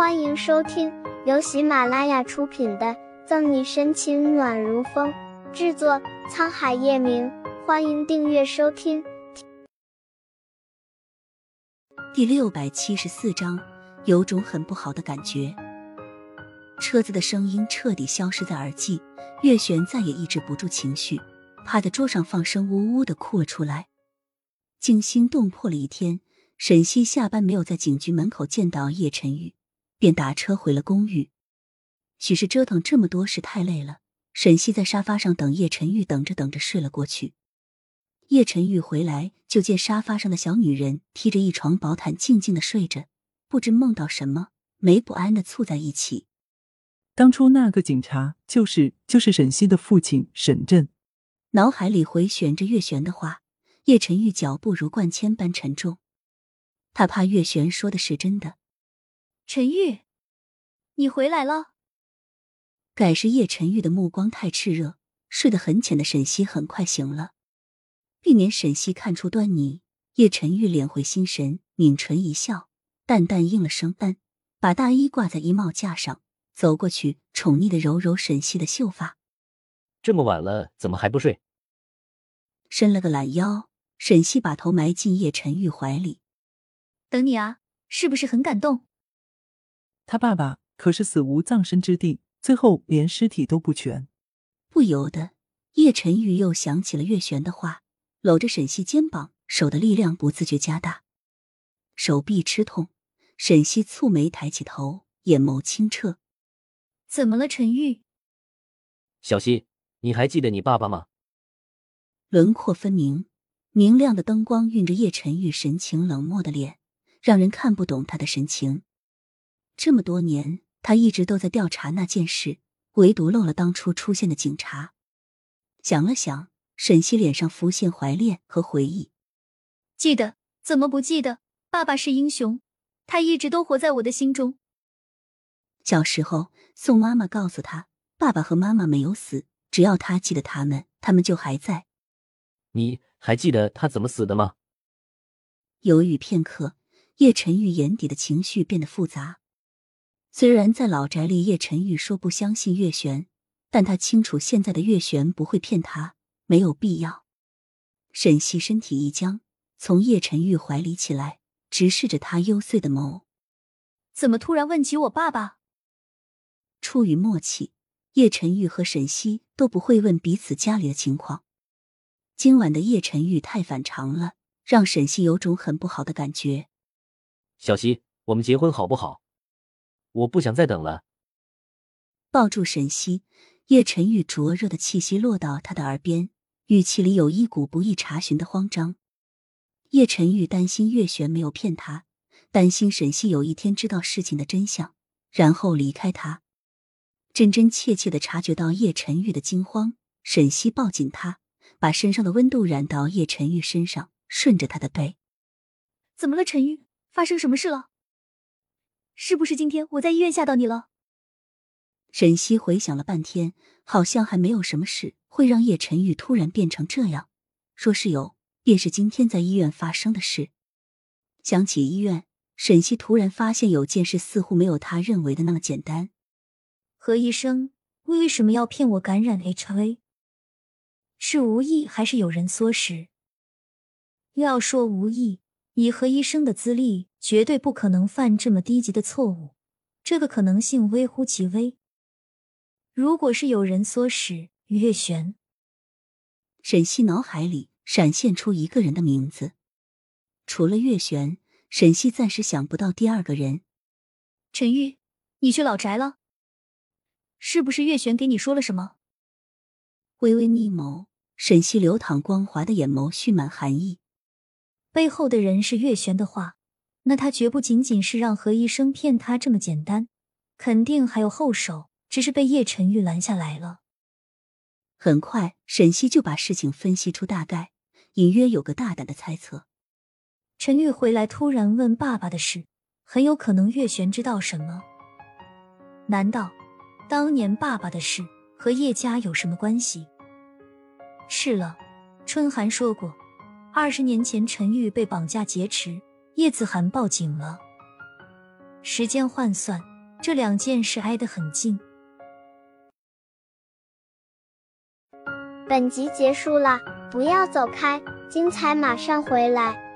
[0.00, 0.90] 欢迎收听
[1.26, 2.86] 由喜马拉雅出品的
[3.26, 5.12] 《赠你深情暖如风》，
[5.52, 7.30] 制作沧海夜明。
[7.66, 9.04] 欢迎订阅收听。
[12.14, 13.60] 第六百七十四章，
[14.06, 15.54] 有种很不好的感觉。
[16.80, 19.02] 车子的声音彻底消失在耳际，
[19.42, 21.20] 月璇再也抑制不住情绪，
[21.66, 23.88] 趴在桌上放声呜呜的哭了出来。
[24.80, 26.20] 惊心动魄了一天，
[26.56, 29.52] 沈西下班没有在警局门口见到叶晨玉。
[30.00, 31.30] 便打车回了公寓。
[32.18, 34.00] 许是折腾这么多事太累了，
[34.32, 37.34] 沈西在沙发上等叶晨玉，等着等着睡了过去。
[38.28, 43.08] 叶晨玉回来就见沙发上的小女人披着一床薄毯，静静的睡着，
[43.48, 46.26] 不知梦到什么，眉不安的蹙在一起。
[47.14, 50.88] 当初那个警察就是就是沈西的父亲沈震，
[51.50, 53.42] 脑海里回旋着月璇的话，
[53.84, 55.98] 叶晨玉脚步如灌铅般沉重，
[56.94, 58.59] 他怕月璇说的是真的。
[59.52, 60.02] 陈玉，
[60.94, 61.72] 你回来了。
[62.94, 64.96] 改是叶晨玉的目光太炽热，
[65.28, 67.32] 睡得很浅的沈西很快醒了。
[68.20, 69.82] 避免沈西看出端倪，
[70.14, 72.68] 叶晨玉敛回心神，抿唇一笑，
[73.06, 74.18] 淡淡应了声“嗯”，
[74.60, 76.22] 把大衣挂在衣帽架上，
[76.54, 79.18] 走过去，宠溺的揉揉沈西的秀发。
[80.00, 81.40] 这么晚了，怎么还不睡？
[82.68, 86.20] 伸了个懒腰，沈西把头埋进叶晨玉怀里，
[87.08, 88.86] 等你啊，是不是很感动？
[90.10, 94.08] 他爸爸可是死无葬身之地，最后连尸体都不全。
[94.68, 95.30] 不由得，
[95.74, 97.84] 叶晨玉又想起了月璇的话，
[98.20, 101.04] 搂着沈西肩膀，手的力量不自觉加大，
[101.94, 102.88] 手臂吃痛。
[103.36, 106.18] 沈西蹙眉抬起头，眼眸清澈。
[107.06, 108.02] 怎么了，陈玉？
[109.22, 109.68] 小西，
[110.00, 111.06] 你还记得你爸爸吗？
[112.30, 113.26] 轮廓分明，
[113.70, 116.80] 明亮的灯光映着叶晨玉神情冷漠的脸，
[117.22, 118.82] 让人看不懂他的神情。
[119.82, 122.58] 这么多年，他一直都在调查那件事，
[122.96, 124.92] 唯独漏了当初出现的警察。
[125.82, 129.10] 想了想，沈西脸上浮现怀恋和回忆。
[129.96, 130.36] 记得？
[130.62, 131.38] 怎么不记得？
[131.70, 132.60] 爸爸是英雄，
[133.06, 134.58] 他一直都活在我的心中。
[135.82, 137.88] 小时候，宋妈妈告诉他，
[138.18, 141.86] 爸爸和妈妈没有死，只要他记得他们，他们就还在。
[142.72, 144.56] 你还记得他怎么死的吗？
[145.80, 146.76] 犹豫片刻，
[147.16, 149.39] 叶晨玉眼底的情绪变得复杂。
[150.32, 153.26] 虽然在老宅里，叶晨玉说不相信月璇，
[153.68, 156.14] 但他清楚现在的月璇不会骗他，
[156.46, 157.24] 没有必要。
[158.12, 159.40] 沈西身体一僵，
[159.76, 163.22] 从叶晨玉怀里起来，直视着他幽邃的眸。
[164.12, 165.58] 怎么突然问起我爸爸？
[166.80, 167.72] 出于默契，
[168.12, 171.42] 叶晨玉和沈西都不会问彼此家里的情况。
[172.36, 176.68] 今晚的叶晨玉太反常了，让沈西有种很不好的感觉。
[177.58, 179.20] 小西，我们结婚好不好？
[180.12, 181.04] 我不想再等了。
[182.30, 183.22] 抱住沈西，
[183.66, 186.30] 叶晨玉灼热的气息落到他的耳边，
[186.66, 188.96] 语气里有一股不易查询的慌张。
[189.90, 192.06] 叶晨玉担心月璇没有骗他，
[192.52, 194.94] 担心沈西有一天知道事情的真相，
[195.30, 196.42] 然后离开他。
[197.32, 201.40] 真真切切的察觉到叶晨玉的惊慌，沈西抱紧他，
[201.78, 205.16] 把身上的温度染到叶晨玉身上，顺着他的背。
[206.16, 206.84] 怎么了，陈玉？
[207.10, 207.89] 发生什么事了？
[209.22, 210.88] 是不是今天我在医院吓到你了？
[212.10, 213.52] 沈西回想了半天，
[213.84, 217.28] 好像还没有什么事会让叶晨玉突然变成这样。
[217.74, 220.48] 说是有，便是今天在医院发生的事。
[221.42, 222.24] 想起医院，
[222.56, 226.08] 沈西突然发现有件事似乎没有他认为的那么简单。
[226.96, 227.72] 何医生
[228.04, 229.98] 为什么要骗我感染 HIV？
[231.18, 233.08] 是无意还是有人唆使？
[234.32, 235.40] 要说无意，
[235.74, 237.10] 以何医生的资历。
[237.20, 239.54] 绝对不可能犯这么低级的错误，
[240.02, 241.76] 这个可能性微乎其微。
[242.94, 245.34] 如果是有人唆使，月璇，
[246.62, 249.52] 沈西脑海里闪现出一个人的名字，
[250.46, 251.36] 除了月璇，
[251.68, 253.60] 沈西暂时想不到第二个人。
[254.50, 254.96] 陈玉，
[255.40, 256.16] 你去老宅了？
[257.38, 258.96] 是不是月璇给你说了什么？
[260.20, 261.04] 微微眯眸，
[261.36, 263.98] 沈西流淌光滑的眼眸蓄满寒意。
[264.92, 266.56] 背后的人是月璇的话。
[267.04, 270.08] 那他绝不仅仅是让何医生骗他这么简单，
[270.58, 273.80] 肯定还有后手，只是被叶晨玉拦下来了。
[274.98, 277.70] 很快，沈西就把事情分析出大概，
[278.14, 279.64] 隐约有个大胆的猜测：
[280.58, 282.66] 陈玉回来突然问爸爸的事，
[283.02, 284.82] 很有可能月璇知道什么？
[286.06, 286.52] 难道
[287.08, 288.22] 当年爸爸的事
[288.58, 290.06] 和叶家有什么关系？
[291.30, 291.78] 是了，
[292.26, 293.14] 春寒说过，
[293.72, 296.00] 二十年前陈玉被绑架劫持。
[296.36, 297.58] 叶子涵报警了。
[298.82, 299.78] 时间换算，
[300.22, 301.78] 这两件事挨得很近。
[305.68, 306.80] 本集结束了，
[307.10, 308.00] 不要走开，
[308.30, 309.89] 精彩马上回来。